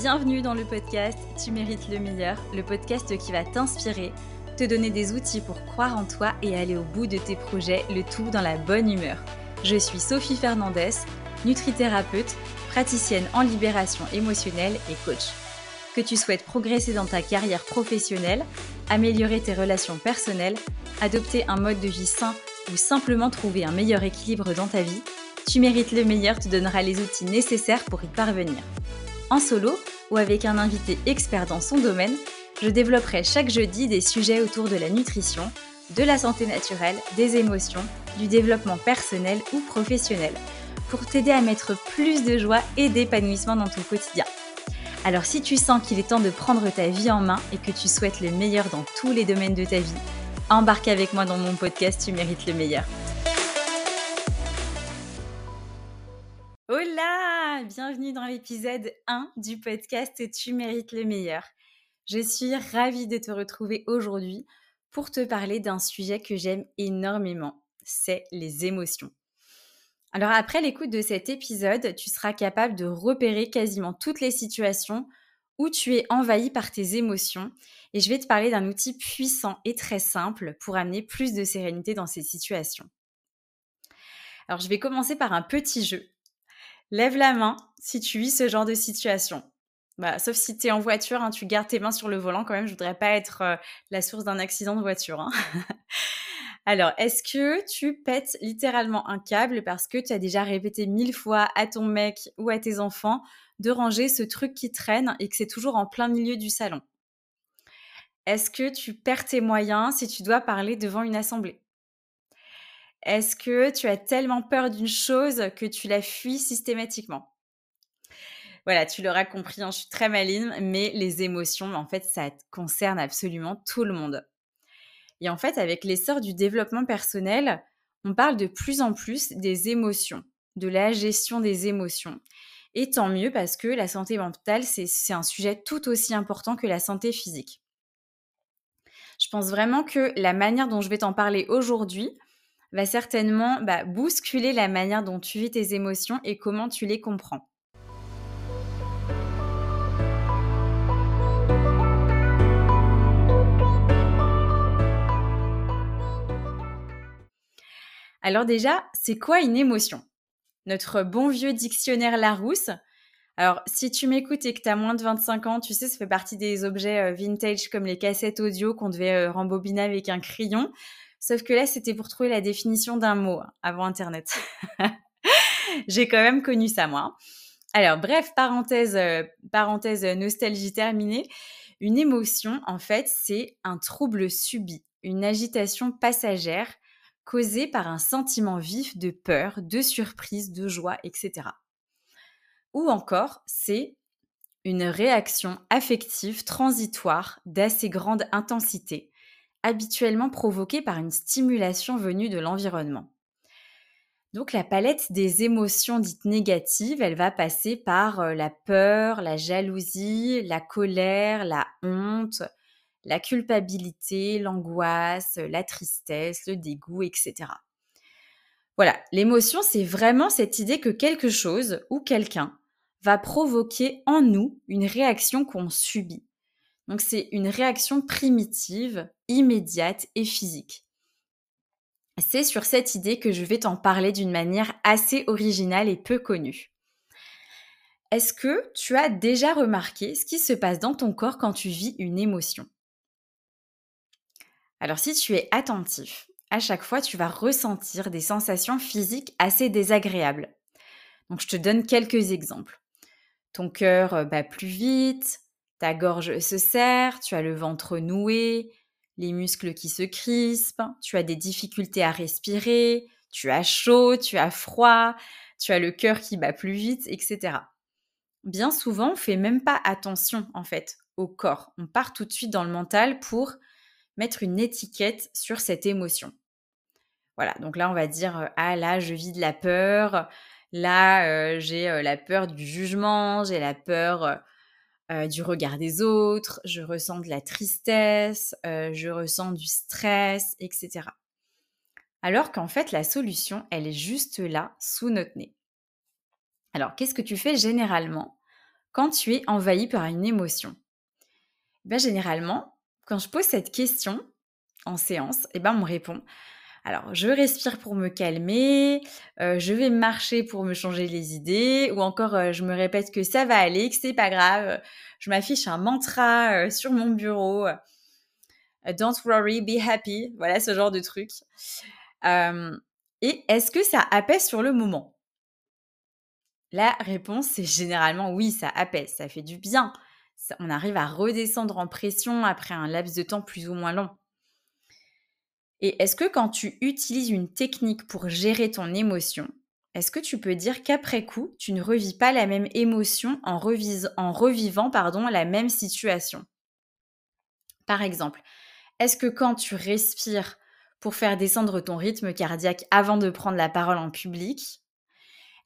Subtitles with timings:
[0.00, 4.12] Bienvenue dans le podcast Tu mérites le meilleur, le podcast qui va t'inspirer,
[4.56, 7.84] te donner des outils pour croire en toi et aller au bout de tes projets,
[7.90, 9.16] le tout dans la bonne humeur.
[9.64, 10.90] Je suis Sophie Fernandez,
[11.44, 12.36] nutrithérapeute,
[12.70, 15.32] praticienne en libération émotionnelle et coach.
[15.96, 18.44] Que tu souhaites progresser dans ta carrière professionnelle,
[18.88, 20.56] améliorer tes relations personnelles,
[21.00, 22.34] adopter un mode de vie sain
[22.72, 25.02] ou simplement trouver un meilleur équilibre dans ta vie,
[25.48, 28.62] Tu mérites le meilleur te donnera les outils nécessaires pour y parvenir.
[29.30, 29.78] En solo
[30.10, 32.14] ou avec un invité expert dans son domaine,
[32.62, 35.50] je développerai chaque jeudi des sujets autour de la nutrition,
[35.96, 37.84] de la santé naturelle, des émotions,
[38.18, 40.32] du développement personnel ou professionnel,
[40.90, 44.24] pour t'aider à mettre plus de joie et d'épanouissement dans ton quotidien.
[45.04, 47.70] Alors si tu sens qu'il est temps de prendre ta vie en main et que
[47.70, 49.94] tu souhaites le meilleur dans tous les domaines de ta vie,
[50.50, 52.84] embarque avec moi dans mon podcast Tu mérites le meilleur.
[57.78, 61.44] Bienvenue dans l'épisode 1 du podcast Tu mérites le meilleur.
[62.10, 64.46] Je suis ravie de te retrouver aujourd'hui
[64.90, 69.12] pour te parler d'un sujet que j'aime énormément, c'est les émotions.
[70.10, 75.06] Alors après l'écoute de cet épisode, tu seras capable de repérer quasiment toutes les situations
[75.56, 77.52] où tu es envahi par tes émotions
[77.94, 81.44] et je vais te parler d'un outil puissant et très simple pour amener plus de
[81.44, 82.90] sérénité dans ces situations.
[84.48, 86.10] Alors je vais commencer par un petit jeu
[86.90, 89.42] Lève la main si tu vis ce genre de situation.
[89.98, 92.44] Bah, sauf si tu es en voiture, hein, tu gardes tes mains sur le volant
[92.44, 92.66] quand même.
[92.66, 93.56] Je voudrais pas être euh,
[93.90, 95.20] la source d'un accident de voiture.
[95.20, 95.30] Hein.
[96.66, 101.14] Alors, est-ce que tu pètes littéralement un câble parce que tu as déjà répété mille
[101.14, 103.22] fois à ton mec ou à tes enfants
[103.58, 106.80] de ranger ce truc qui traîne et que c'est toujours en plein milieu du salon?
[108.26, 111.60] Est-ce que tu perds tes moyens si tu dois parler devant une assemblée?
[113.08, 117.34] Est-ce que tu as tellement peur d'une chose que tu la fuis systématiquement?
[118.66, 122.30] Voilà, tu l'auras compris, hein, je suis très maligne, mais les émotions, en fait, ça
[122.50, 124.28] concerne absolument tout le monde.
[125.22, 127.64] Et en fait, avec l'essor du développement personnel,
[128.04, 130.22] on parle de plus en plus des émotions,
[130.56, 132.20] de la gestion des émotions.
[132.74, 136.66] Et tant mieux parce que la santé mentale, c'est un sujet tout aussi important que
[136.66, 137.62] la santé physique.
[139.18, 142.10] Je pense vraiment que la manière dont je vais t'en parler aujourd'hui,
[142.72, 147.00] va certainement bah, bousculer la manière dont tu vis tes émotions et comment tu les
[147.00, 147.48] comprends.
[158.22, 160.02] Alors déjà, c'est quoi une émotion?
[160.66, 162.70] Notre bon vieux dictionnaire Larousse.
[163.38, 165.96] Alors, si tu m'écoutes et que tu as moins de 25 ans, tu sais, ça
[165.96, 170.08] fait partie des objets euh, vintage comme les cassettes audio qu'on devait euh, rembobiner avec
[170.08, 170.72] un crayon.
[171.20, 174.38] Sauf que là, c'était pour trouver la définition d'un mot hein, avant Internet.
[175.88, 177.00] J'ai quand même connu ça, moi.
[177.00, 177.14] Hein.
[177.74, 181.28] Alors, bref, parenthèse, euh, parenthèse euh, nostalgie terminée.
[181.80, 186.68] Une émotion, en fait, c'est un trouble subi, une agitation passagère
[187.24, 191.50] causée par un sentiment vif de peur, de surprise, de joie, etc.
[192.72, 193.96] Ou encore, c'est
[194.64, 199.10] une réaction affective transitoire d'assez grande intensité,
[199.62, 203.12] habituellement provoquée par une stimulation venue de l'environnement.
[204.34, 209.36] Donc la palette des émotions dites négatives, elle va passer par euh, la peur, la
[209.36, 212.42] jalousie, la colère, la honte,
[213.04, 217.50] la culpabilité, l'angoisse, la tristesse, le dégoût, etc.
[218.76, 222.56] Voilà, l'émotion, c'est vraiment cette idée que quelque chose ou quelqu'un
[223.02, 226.27] va provoquer en nous une réaction qu'on subit.
[226.88, 230.86] Donc c'est une réaction primitive, immédiate et physique.
[232.18, 236.18] C'est sur cette idée que je vais t'en parler d'une manière assez originale et peu
[236.18, 236.72] connue.
[238.10, 241.68] Est-ce que tu as déjà remarqué ce qui se passe dans ton corps quand tu
[241.68, 242.66] vis une émotion?
[244.80, 249.68] Alors si tu es attentif, à chaque fois tu vas ressentir des sensations physiques assez
[249.68, 250.54] désagréables.
[251.28, 252.80] Donc je te donne quelques exemples.
[253.52, 255.40] Ton cœur bat plus vite,
[255.78, 258.72] ta gorge se serre, tu as le ventre noué,
[259.16, 264.38] les muscles qui se crispent, tu as des difficultés à respirer, tu as chaud, tu
[264.38, 265.14] as froid,
[265.58, 267.58] tu as le cœur qui bat plus vite, etc.
[268.44, 271.72] Bien souvent, on fait même pas attention en fait au corps.
[271.78, 273.52] On part tout de suite dans le mental pour
[274.16, 276.32] mettre une étiquette sur cette émotion.
[277.36, 280.28] Voilà, donc là on va dire euh, ah là je vis de la peur,
[280.72, 284.40] là euh, j'ai euh, la peur du jugement, j'ai la peur
[285.10, 290.54] euh, du regard des autres, je ressens de la tristesse, euh, je ressens du stress,
[290.60, 291.08] etc.
[292.20, 295.54] Alors qu'en fait, la solution, elle est juste là, sous notre nez.
[296.74, 298.38] Alors, qu'est-ce que tu fais généralement
[298.92, 300.76] quand tu es envahi par une émotion?
[301.84, 304.20] Eh ben, Généralement, quand je pose cette question
[304.84, 306.22] en séance, eh ben, on me répond
[306.84, 309.02] alors, je respire pour me calmer,
[309.40, 313.10] euh, je vais marcher pour me changer les idées, ou encore euh, je me répète
[313.12, 314.80] que ça va aller, que c'est pas grave.
[315.18, 317.66] Je m'affiche un mantra euh, sur mon bureau.
[318.96, 320.34] Don't worry, be happy.
[320.38, 321.30] Voilà ce genre de truc.
[322.24, 325.14] et est-ce que ça apaise sur le moment?
[326.72, 329.92] La réponse, c'est généralement oui, ça apaise, ça fait du bien.
[330.58, 334.10] on arrive à redescendre en pression après un laps de temps plus ou moins long.
[335.80, 339.48] Et est-ce que quand tu utilises une technique pour gérer ton émotion,
[339.94, 343.58] est-ce que tu peux dire qu'après coup, tu ne revis pas la même émotion en,
[343.58, 344.90] revivant
[345.30, 346.44] la même situation?
[347.86, 348.42] Par exemple,
[348.98, 350.58] est-ce que quand tu respires
[351.00, 354.82] pour faire descendre ton rythme cardiaque avant de prendre la parole en public,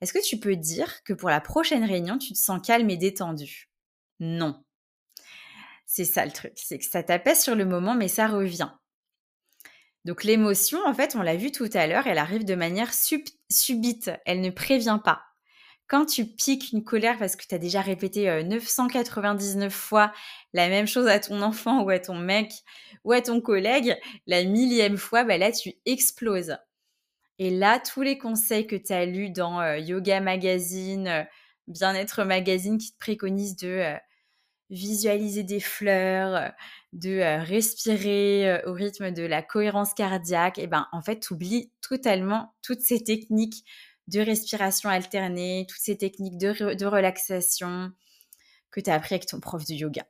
[0.00, 2.96] est-ce que tu peux dire que pour la prochaine réunion, tu te sens calme et
[2.96, 3.70] détendu?
[4.20, 4.62] Non.
[5.86, 8.70] C'est ça le truc, c'est que ça t'apaise sur le moment, mais ça revient.
[10.04, 14.10] Donc l'émotion, en fait, on l'a vu tout à l'heure, elle arrive de manière subite,
[14.26, 15.22] elle ne prévient pas.
[15.86, 20.12] Quand tu piques une colère parce que tu as déjà répété 999 euh, fois
[20.54, 22.50] la même chose à ton enfant ou à ton mec
[23.04, 23.96] ou à ton collègue,
[24.26, 26.56] la millième fois, bah là, tu exploses.
[27.38, 31.24] Et là, tous les conseils que tu as lus dans euh, Yoga Magazine, euh,
[31.68, 33.94] Bien-être Magazine qui te préconisent de
[34.68, 36.52] visualiser des fleurs,
[36.92, 41.20] de euh, respirer euh, au rythme de la cohérence cardiaque, et eh ben en fait,
[41.20, 43.64] tu oublies totalement toutes ces techniques
[44.08, 47.92] de respiration alternée, toutes ces techniques de, relaxation
[48.70, 50.06] que tu as appris avec ton prof de yoga.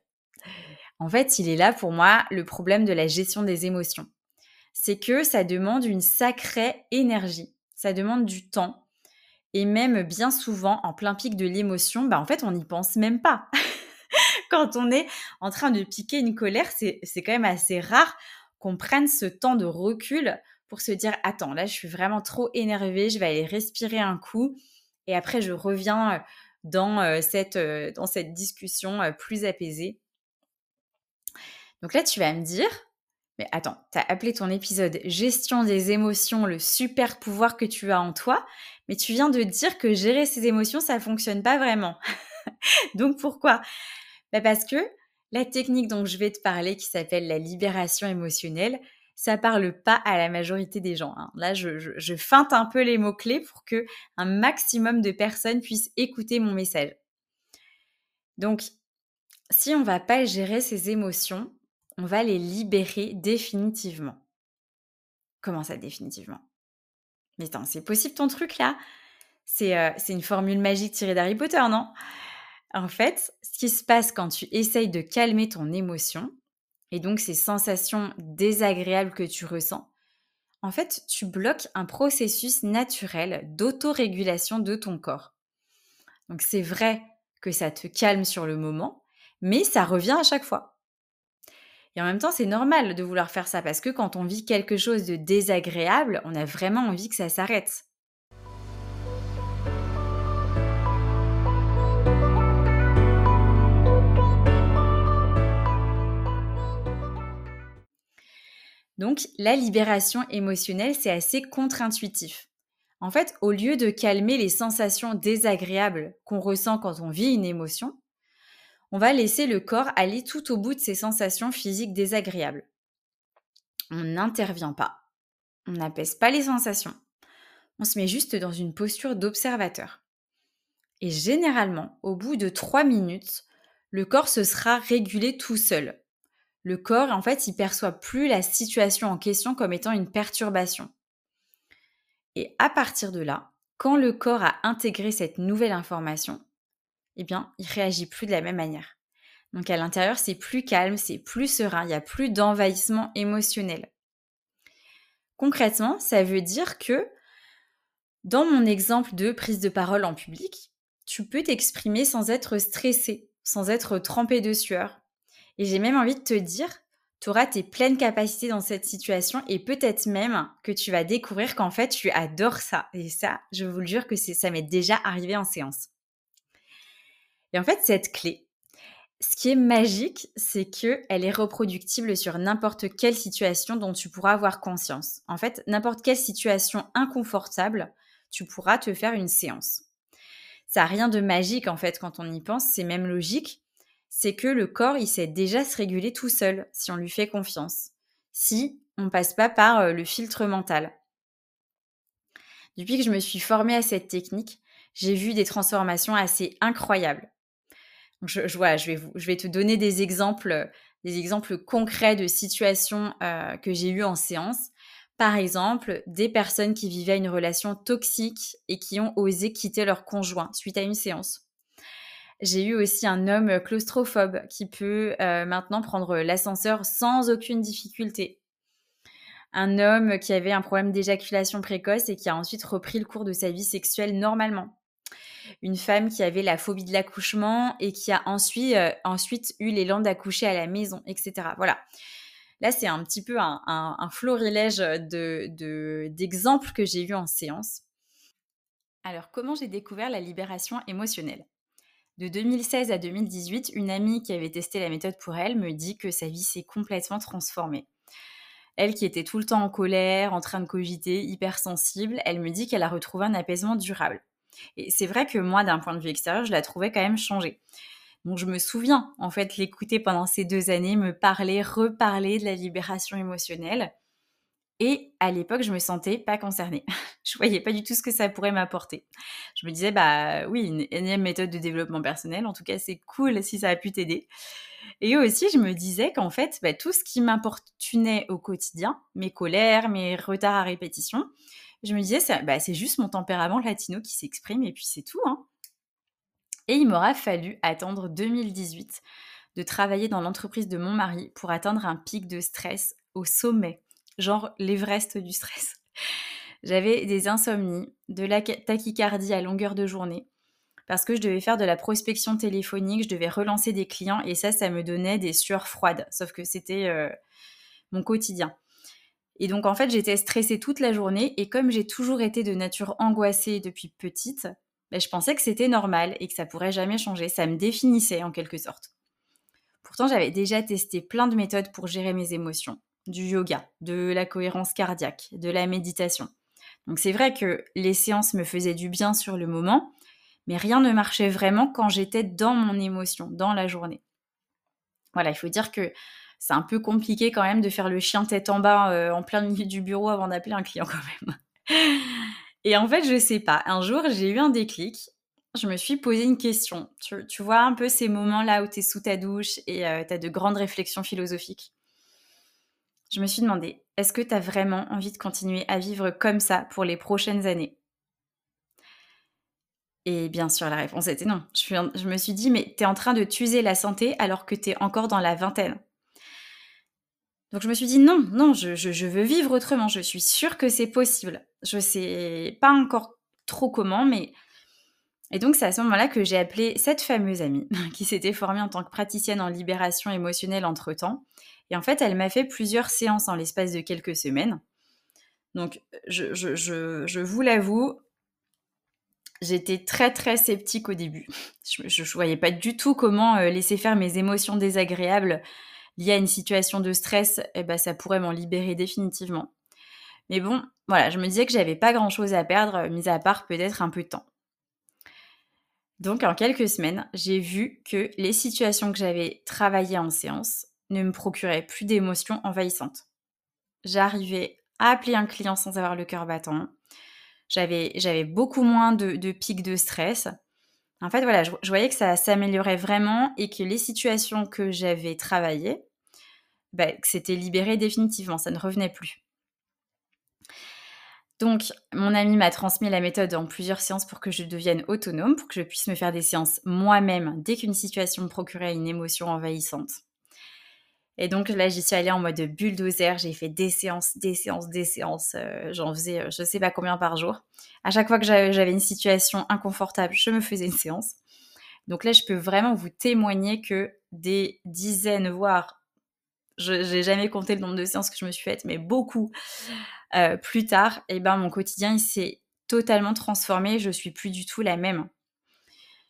[0.99, 4.07] En fait, il est là pour moi le problème de la gestion des émotions.
[4.73, 8.87] C'est que ça demande une sacrée énergie, ça demande du temps.
[9.55, 12.95] Et même bien souvent, en plein pic de l'émotion, bah en fait, on n'y pense
[12.95, 13.47] même pas.
[14.53, 15.07] quand on est
[15.41, 18.15] en train de piquer une colère, c'est quand même assez rare
[18.59, 22.51] qu'on prenne ce temps de recul pour se dire attends, là je suis vraiment trop
[22.53, 24.55] énervée, je vais aller respirer un coup
[25.07, 26.19] et après je reviens euh,
[26.63, 29.99] dans, euh, cette, euh, dans cette discussion plus apaisée.
[31.81, 32.69] Donc là tu vas me dire
[33.39, 37.91] mais attends, tu as appelé ton épisode Gestion des émotions, le super pouvoir que tu
[37.91, 38.45] as en toi,
[38.87, 41.97] mais tu viens de dire que gérer ses émotions, ça fonctionne pas vraiment.
[42.93, 43.63] Donc pourquoi?
[44.33, 44.75] Bah, parce que
[45.31, 48.79] la technique dont je vais te parler, qui s'appelle la libération émotionnelle,
[49.15, 51.13] ça parle pas à la majorité des gens.
[51.17, 51.31] Hein.
[51.35, 53.85] Là, je, feinte un peu les mots-clés pour que
[54.17, 56.95] un maximum de personnes puissent écouter mon message.
[58.39, 58.63] Donc,
[59.51, 61.53] si on va pas gérer ses émotions,
[61.99, 64.19] on va les libérer définitivement.
[65.41, 66.39] Comment ça définitivement?
[67.37, 68.77] Mais attends, c'est possible ton truc là?
[69.45, 71.87] C'est, euh, c'est une formule magique tirée d'Harry Potter, non?
[72.73, 76.31] En fait, ce qui se passe quand tu essayes de calmer ton émotion,
[76.91, 79.89] et donc ces sensations désagréables que tu ressens,
[80.61, 85.33] en fait, tu bloques un processus naturel d'autorégulation de ton corps.
[86.29, 87.01] Donc c'est vrai
[87.41, 89.03] que ça te calme sur le moment,
[89.41, 90.77] mais ça revient à chaque fois.
[91.95, 94.45] Et en même temps, c'est normal de vouloir faire ça parce que quand on vit
[94.45, 97.85] quelque chose de désagréable, on a vraiment envie que ça s'arrête.
[108.97, 112.47] Donc, la libération émotionnelle, c'est assez contre-intuitif.
[112.99, 117.45] En fait, au lieu de calmer les sensations désagréables qu'on ressent quand on vit une
[117.45, 117.97] émotion,
[118.91, 122.65] on va laisser le corps aller tout au bout de ces sensations physiques désagréables.
[123.89, 124.99] On n'intervient pas.
[125.67, 126.93] On n'apaise pas les sensations.
[127.79, 130.03] On se met juste dans une posture d'observateur.
[131.01, 133.45] Et généralement, au bout de trois minutes,
[133.89, 136.02] le corps se sera régulé tout seul
[136.63, 140.89] le corps, en fait, il perçoit plus la situation en question comme étant une perturbation.
[142.35, 146.41] Et à partir de là, quand le corps a intégré cette nouvelle information,
[147.17, 148.97] eh bien, il réagit plus de la même manière.
[149.51, 153.91] Donc à l'intérieur, c'est plus calme, c'est plus serein, il n'y a plus d'envahissement émotionnel.
[155.37, 157.07] Concrètement, ça veut dire que
[158.23, 160.71] dans mon exemple de prise de parole en public,
[161.05, 165.02] tu peux t'exprimer sans être stressé, sans être trempé de sueur,
[165.57, 166.69] et j'ai même envie de te dire,
[167.19, 171.55] tu auras tes pleines capacités dans cette situation et peut-être même que tu vas découvrir
[171.55, 172.89] qu'en fait, tu adores ça.
[172.93, 175.87] Et ça, je vous le jure que ça m'est déjà arrivé en séance.
[177.53, 178.45] Et en fait, cette clé,
[179.21, 184.33] ce qui est magique, c'est qu'elle est reproductible sur n'importe quelle situation dont tu pourras
[184.33, 185.21] avoir conscience.
[185.29, 187.93] En fait, n'importe quelle situation inconfortable,
[188.31, 189.83] tu pourras te faire une séance.
[190.67, 193.62] ça n'a rien de magique en fait quand on y pense, c'est même logique.
[194.15, 197.27] C'est que le corps, il sait déjà se réguler tout seul si on lui fait
[197.27, 197.89] confiance.
[198.31, 200.93] Si on passe pas par euh, le filtre mental.
[202.77, 204.61] Depuis que je me suis formée à cette technique,
[204.93, 207.31] j'ai vu des transformations assez incroyables.
[208.21, 210.71] Je, je, je, vais, je vais te donner des exemples,
[211.03, 214.69] des exemples concrets de situations euh, que j'ai eues en séance.
[215.17, 220.05] Par exemple, des personnes qui vivaient une relation toxique et qui ont osé quitter leur
[220.05, 221.47] conjoint suite à une séance.
[222.43, 228.41] J'ai eu aussi un homme claustrophobe qui peut euh, maintenant prendre l'ascenseur sans aucune difficulté.
[229.53, 233.23] Un homme qui avait un problème d'éjaculation précoce et qui a ensuite repris le cours
[233.23, 234.77] de sa vie sexuelle normalement.
[235.61, 239.71] Une femme qui avait la phobie de l'accouchement et qui a ensuite, euh, ensuite eu
[239.71, 241.47] l'élan d'accoucher à la maison, etc.
[241.55, 241.79] Voilà.
[242.59, 247.83] Là, c'est un petit peu un, florilège d'exemples de, que j'ai vus en séance.
[249.05, 251.45] Alors, comment j'ai découvert la libération émotionnelle?
[252.19, 255.97] De 2016 à 2018, une amie qui avait testé la méthode pour elle me dit
[255.97, 257.87] que sa vie s'est complètement transformée.
[258.75, 262.51] Elle qui était tout le temps en colère, en train de cogiter, hypersensible, elle me
[262.51, 264.23] dit qu'elle a retrouvé un apaisement durable.
[264.77, 267.17] Et c'est vrai que moi, d'un point de vue extérieur, je la trouvais quand même
[267.17, 267.59] changée.
[268.25, 272.45] Donc je me souviens en fait l'écouter pendant ces deux années, me parler, reparler de
[272.45, 273.91] la libération émotionnelle.
[274.79, 276.83] Et à l'époque, je me sentais pas concernée.
[277.23, 279.05] je voyais pas du tout ce que ça pourrait m'apporter.
[279.55, 282.45] Je me disais, bah oui, une énième méthode de développement personnel.
[282.45, 284.27] En tout cas, c'est cool si ça a pu t'aider.
[285.01, 289.31] Et aussi, je me disais qu'en fait, bah, tout ce qui m'importunait au quotidien, mes
[289.31, 291.29] colères, mes retards à répétition,
[291.83, 295.19] je me disais, bah, c'est juste mon tempérament latino qui s'exprime et puis c'est tout.
[295.25, 295.45] Hein.
[296.67, 299.01] Et il m'aura fallu attendre 2018
[299.55, 303.81] de travailler dans l'entreprise de mon mari pour atteindre un pic de stress au sommet,
[304.17, 305.75] genre l'Everest du stress.
[306.63, 310.27] J'avais des insomnies, de la tachycardie à longueur de journée,
[310.87, 314.35] parce que je devais faire de la prospection téléphonique, je devais relancer des clients, et
[314.35, 317.09] ça, ça me donnait des sueurs froides, sauf que c'était euh,
[317.91, 318.55] mon quotidien.
[319.39, 322.53] Et donc, en fait, j'étais stressée toute la journée, et comme j'ai toujours été de
[322.53, 324.47] nature angoissée depuis petite,
[324.91, 327.27] ben, je pensais que c'était normal et que ça pourrait jamais changer.
[327.27, 328.91] Ça me définissait en quelque sorte.
[329.81, 332.79] Pourtant, j'avais déjà testé plein de méthodes pour gérer mes émotions.
[333.07, 336.29] Du yoga, de la cohérence cardiaque, de la méditation.
[336.87, 339.93] Donc c'est vrai que les séances me faisaient du bien sur le moment,
[340.47, 344.01] mais rien ne marchait vraiment quand j'étais dans mon émotion, dans la journée.
[345.13, 345.91] Voilà, il faut dire que
[346.39, 349.23] c'est un peu compliqué quand même de faire le chien tête en bas euh, en
[349.23, 351.37] plein milieu du bureau avant d'appeler un client quand même.
[352.65, 353.61] Et en fait, je sais pas.
[353.65, 355.09] Un jour, j'ai eu un déclic.
[355.55, 356.89] Je me suis posé une question.
[356.99, 360.13] Tu, vois un peu ces moments-là où tu es sous ta douche et euh, tu
[360.13, 361.73] as de grandes réflexions philosophiques?
[363.13, 366.39] Je me suis demandé, est-ce que tu as vraiment envie de continuer à vivre comme
[366.39, 367.77] ça pour les prochaines années?
[370.05, 371.43] Et bien sûr, la réponse était non.
[371.53, 374.55] Je, me suis dit, mais tu es en train de t'user la santé alors que
[374.55, 375.77] tu es encore dans la vingtaine.
[377.51, 379.87] Donc je me suis dit non, non, je, veux vivre autrement.
[379.87, 381.45] Je suis sûre que c'est possible.
[381.61, 383.13] Je sais pas encore
[383.45, 384.33] trop comment, mais
[385.31, 388.61] et donc c'est à ce moment-là que j'ai appelé cette fameuse amie qui s'était formée
[388.61, 391.25] en tant que praticienne en libération émotionnelle entre temps.
[391.69, 394.59] Et en fait, elle m'a fait plusieurs séances en l'espace de quelques semaines.
[395.55, 397.99] Donc je, vous l'avoue,
[399.41, 401.27] j'étais très très sceptique au début.
[401.65, 405.41] Je ne voyais pas du tout comment euh, laisser faire mes émotions désagréables
[405.97, 409.53] lié à une situation de stress, eh ben, ça pourrait m'en libérer définitivement.
[410.29, 413.19] Mais bon, voilà, je me disais que j'avais pas grand chose à perdre, mis à
[413.19, 414.25] part peut-être un peu de temps.
[415.99, 421.03] Donc en quelques semaines, j'ai vu que les situations que j'avais travaillées en séance ne
[421.03, 423.07] me procuraient plus d'émotions envahissantes.
[423.83, 426.67] J'arrivais à appeler un client sans avoir le cœur battant.
[427.49, 430.27] J'avais beaucoup moins de, pics de stress.
[431.01, 435.15] En fait, voilà, je, voyais que ça s'améliorait vraiment et que les situations que j'avais
[435.15, 435.83] travaillées,
[436.71, 439.23] bah, c'était libéré définitivement, ça ne revenait plus.
[441.39, 445.35] Donc, mon ami m'a transmis la méthode en plusieurs séances pour que je devienne autonome,
[445.35, 448.87] pour que je puisse me faire des séances moi-même dès qu'une situation me procurait une
[448.87, 449.89] émotion envahissante.
[451.17, 453.17] Et donc là, j'y suis allée en mode bulldozer.
[453.17, 455.35] J'ai fait des séances, des séances, des séances.
[455.35, 457.43] Euh, j'en faisais euh, je sais pas combien par jour.
[457.83, 461.15] À chaque fois que j'avais une situation inconfortable, je me faisais une séance.
[461.87, 465.81] Donc là, je peux vraiment vous témoigner que des dizaines, voire,
[466.57, 469.31] je n'ai jamais compté le nombre de séances que je me suis faites, mais beaucoup
[470.15, 473.79] euh, plus tard, eh ben, mon quotidien, il s'est totalement transformé.
[473.79, 475.09] Je suis plus du tout la même.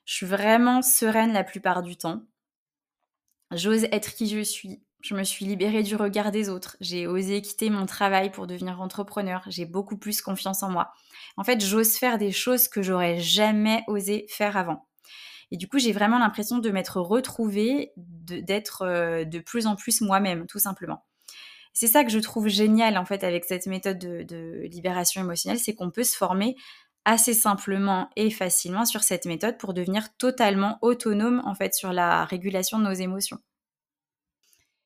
[0.05, 2.21] Je suis vraiment sereine la plupart du temps.
[3.51, 6.77] J'ose être qui je suis Je me suis libérée du regard des autres.
[6.79, 9.43] J'ai osé quitter mon travail pour devenir entrepreneur.
[9.47, 10.93] J'ai beaucoup plus confiance en moi.
[11.35, 14.87] En fait, j'ose faire des choses que j'aurais jamais osé faire avant.
[15.51, 19.99] Et du coup, j'ai vraiment l'impression de m'être retrouvée, d'être euh, de, plus en plus
[19.99, 21.03] moi-même, tout simplement.
[21.73, 25.75] C'est ça que je trouve génial en fait avec cette méthode de libération émotionnelle, c'est
[25.75, 26.55] qu'on peut se former
[27.03, 32.23] assez simplement et facilement sur cette méthode pour devenir totalement autonome en fait sur la
[32.23, 33.39] régulation de nos émotions.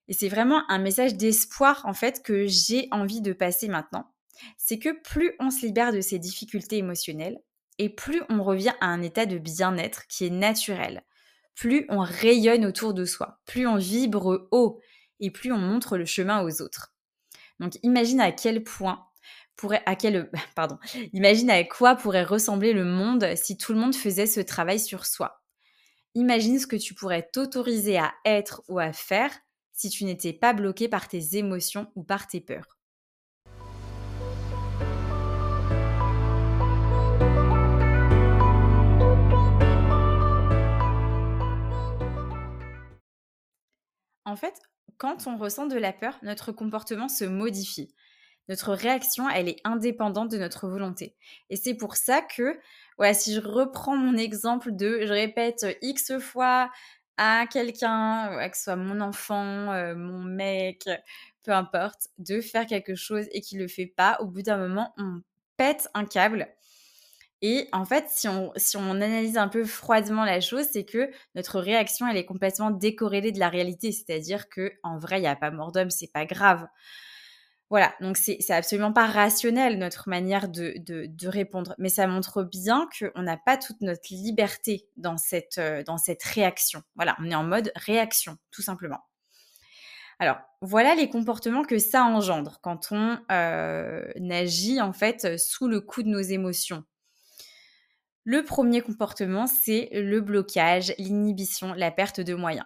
[0.07, 4.13] Et c'est vraiment un message d'espoir en fait que j'ai envie de passer maintenant.
[4.57, 7.39] C'est que plus on se libère de ces difficultés émotionnelles
[7.77, 11.03] et plus on revient à un état de bien-être qui est naturel,
[11.55, 14.79] plus on rayonne autour de soi, plus on vibre haut
[15.19, 16.93] et plus on montre le chemin aux autres.
[17.59, 19.05] Donc imagine à quel point
[19.55, 20.77] pourrait, à quel, pardon,
[21.13, 25.05] imagine à quoi pourrait ressembler le monde si tout le monde faisait ce travail sur
[25.05, 25.41] soi.
[26.13, 29.31] Imagine ce que tu pourrais t'autoriser à être ou à faire
[29.77, 32.77] si tu n'étais pas bloqué par tes émotions ou par tes peurs.
[44.25, 44.55] En fait,
[44.97, 47.93] quand on ressent de la peur, notre comportement se modifie.
[48.49, 51.15] Notre réaction, elle est indépendante de notre volonté.
[51.49, 52.59] Et c'est pour ça que,
[52.97, 56.71] voilà, si je reprends mon exemple de, je répète X fois
[57.17, 60.87] à quelqu'un, que ce soit mon enfant, euh, mon mec,
[61.43, 64.93] peu importe, de faire quelque chose et qu'il le fait pas, au bout d'un moment,
[64.97, 65.21] on
[65.57, 66.47] pète un câble.
[67.43, 71.11] Et en fait, si on, si on analyse un peu froidement la chose, c'est que
[71.35, 73.91] notre réaction, elle est complètement décorrélée de la réalité.
[73.91, 76.67] C'est-à-dire que en vrai, il n'y a pas mort d'homme, c'est pas grave.
[77.69, 83.21] Voilà, donc c'est absolument pas rationnel notre manière de, répondre, mais ça montre bien qu'on
[83.21, 86.81] n'a pas toute notre liberté dans cette, euh, dans cette réaction.
[86.95, 89.03] Voilà, on est en mode réaction, tout simplement.
[90.19, 95.81] Alors, voilà les comportements que ça engendre quand on euh, agit en fait sous le
[95.81, 96.85] coup de nos émotions.
[98.23, 102.65] Le premier comportement, c'est le blocage, l'inhibition, la perte de moyens.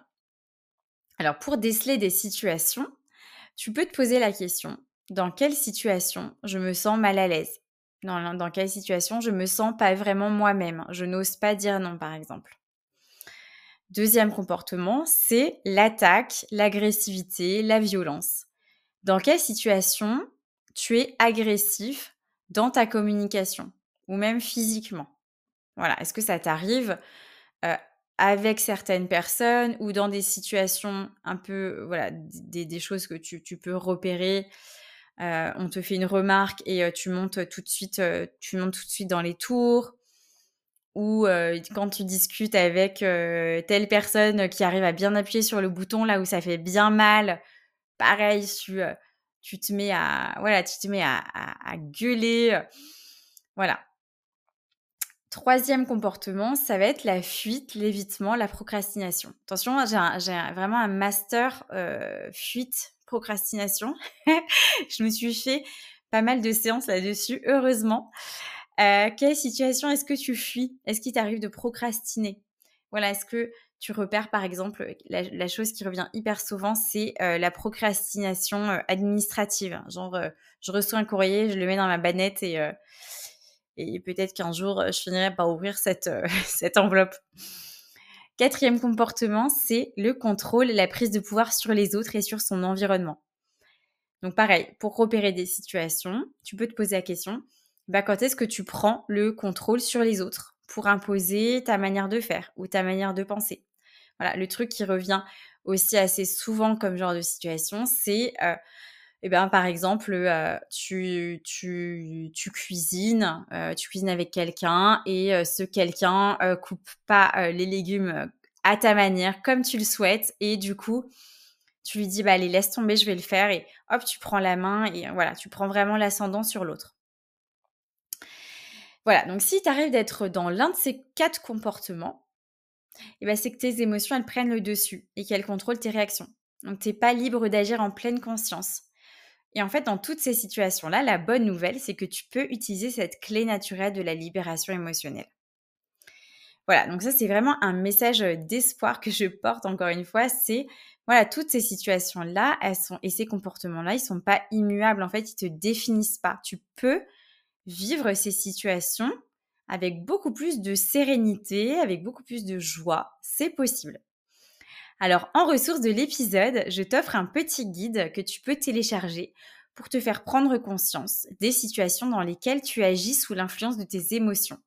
[1.18, 2.86] Alors, pour déceler des situations,
[3.56, 4.78] tu peux te poser la question,
[5.10, 7.60] dans quelle situation je me sens mal à l'aise?
[8.02, 10.84] Dans, quelle situation je me sens pas vraiment moi-même?
[10.90, 12.58] Je n'ose pas dire non, par exemple.
[13.90, 18.46] Deuxième comportement, c'est l'attaque, l'agressivité, la violence.
[19.04, 20.26] Dans quelle situation
[20.74, 22.16] tu es agressif
[22.50, 23.70] dans ta communication
[24.08, 25.06] ou même physiquement?
[25.76, 26.98] Voilà, est-ce que ça t'arrive
[27.64, 27.76] euh,
[28.18, 33.76] avec certaines personnes ou dans des situations un peu, voilà, des, choses que tu peux
[33.76, 34.48] repérer
[35.22, 38.56] euh, on te fait une remarque et euh, tu montes tout de suite, euh, tu
[38.56, 39.92] montes tout de suite dans les tours.
[40.94, 41.26] Ou
[41.74, 46.20] quand tu discutes avec telle personne qui arrive à bien appuyer sur le bouton là
[46.20, 47.40] où ça fait bien mal,
[47.96, 48.82] pareil, tu,
[49.40, 51.24] tu te mets à voilà, tu te mets à,
[51.78, 52.60] gueuler,
[53.56, 53.80] voilà.
[55.30, 59.32] Troisième comportement, ça va être la fuite, l'évitement, la procrastination.
[59.46, 61.64] Attention, j'ai vraiment un master
[62.34, 63.94] fuite procrastination.
[64.88, 65.64] je me suis fait
[66.10, 68.10] pas mal de séances là-dessus, heureusement.
[68.80, 70.78] Euh, quelle situation est-ce que tu fuis?
[70.86, 72.40] Est-ce qu'il t'arrive de procrastiner?
[72.90, 77.36] Voilà, est-ce que tu repères par exemple, la, chose qui revient hyper souvent, c'est euh,
[77.36, 79.82] la procrastination euh, administrative?
[79.90, 80.18] Genre,
[80.62, 85.00] je reçois un courrier, je le mets dans ma banette et, peut-être qu'un jour, je
[85.00, 86.08] finirai par ouvrir cette
[86.78, 87.14] enveloppe.
[88.36, 92.62] Quatrième comportement, c'est le contrôle, la prise de pouvoir sur les autres et sur son
[92.64, 93.22] environnement.
[94.22, 97.42] Donc pareil, pour repérer des situations, tu peux te poser la question,
[97.88, 102.08] bah, quand est-ce que tu prends le contrôle sur les autres pour imposer ta manière
[102.08, 103.64] de faire ou ta manière de penser?
[104.18, 105.22] Voilà, le truc qui revient
[105.64, 108.54] aussi assez souvent comme genre de situation, c'est euh,
[109.24, 111.40] eh ben, par exemple, euh, tu,
[112.52, 118.30] cuisines, euh, tu cuisines avec quelqu'un et euh, ce quelqu'un coupe pas les légumes
[118.64, 121.04] à ta manière, comme tu le souhaites, et du coup,
[121.84, 124.38] tu lui dis, bah allez, laisse tomber, je vais le faire, et hop, tu prends
[124.38, 126.96] la main, et voilà, tu prends vraiment l'ascendant sur l'autre.
[129.04, 132.24] Voilà, donc si tu arrives d'être dans l'un de ces quatre comportements,
[133.20, 136.28] eh ben, c'est que tes émotions, elles prennent le dessus et qu'elles contrôlent tes réactions.
[136.62, 138.82] Donc, tu n'es pas libre d'agir en pleine conscience.
[139.54, 142.90] Et en fait, dans toutes ces situations-là, la bonne nouvelle, c'est que tu peux utiliser
[142.90, 145.28] cette clé naturelle de la libération émotionnelle.
[146.68, 150.28] Voilà, donc ça, c'est vraiment un message d'espoir que je porte encore une fois.
[150.28, 150.66] C'est,
[151.06, 155.02] voilà, toutes ces situations-là, elles sont, et ces comportements-là, ils sont pas immuables.
[155.02, 156.40] En fait, ils te définissent pas.
[156.44, 157.02] Tu peux
[157.66, 159.12] vivre ces situations
[159.68, 163.18] avec beaucoup plus de sérénité, avec beaucoup plus de joie.
[163.22, 164.00] C'est possible.
[165.02, 169.34] Alors, en ressource de l'épisode, je t'offre un petit guide que tu peux télécharger
[169.74, 174.14] pour te faire prendre conscience des situations dans lesquelles tu agis sous l'influence de tes
[174.14, 174.58] émotions.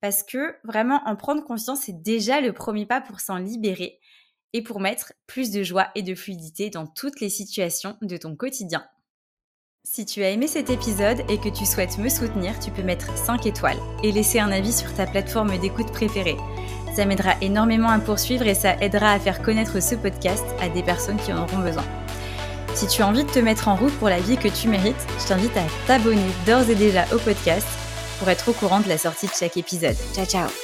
[0.00, 3.98] Parce que vraiment, en prendre conscience, c'est déjà le premier pas pour s'en libérer
[4.52, 8.36] et pour mettre plus de joie et de fluidité dans toutes les situations de ton
[8.36, 8.86] quotidien.
[9.82, 13.18] Si tu as aimé cet épisode et que tu souhaites me soutenir, tu peux mettre
[13.18, 16.36] 5 étoiles et laisser un avis sur ta plateforme d'écoute préférée.
[16.94, 20.82] Ça m'aidera énormément à poursuivre et ça aidera à faire connaître ce podcast à des
[20.82, 21.84] personnes qui en auront besoin.
[22.74, 25.06] Si tu as envie de te mettre en route pour la vie que tu mérites,
[25.18, 27.66] je t'invite à t'abonner d'ores et déjà au podcast
[28.18, 29.96] pour être au courant de la sortie de chaque épisode.
[30.14, 30.63] Ciao ciao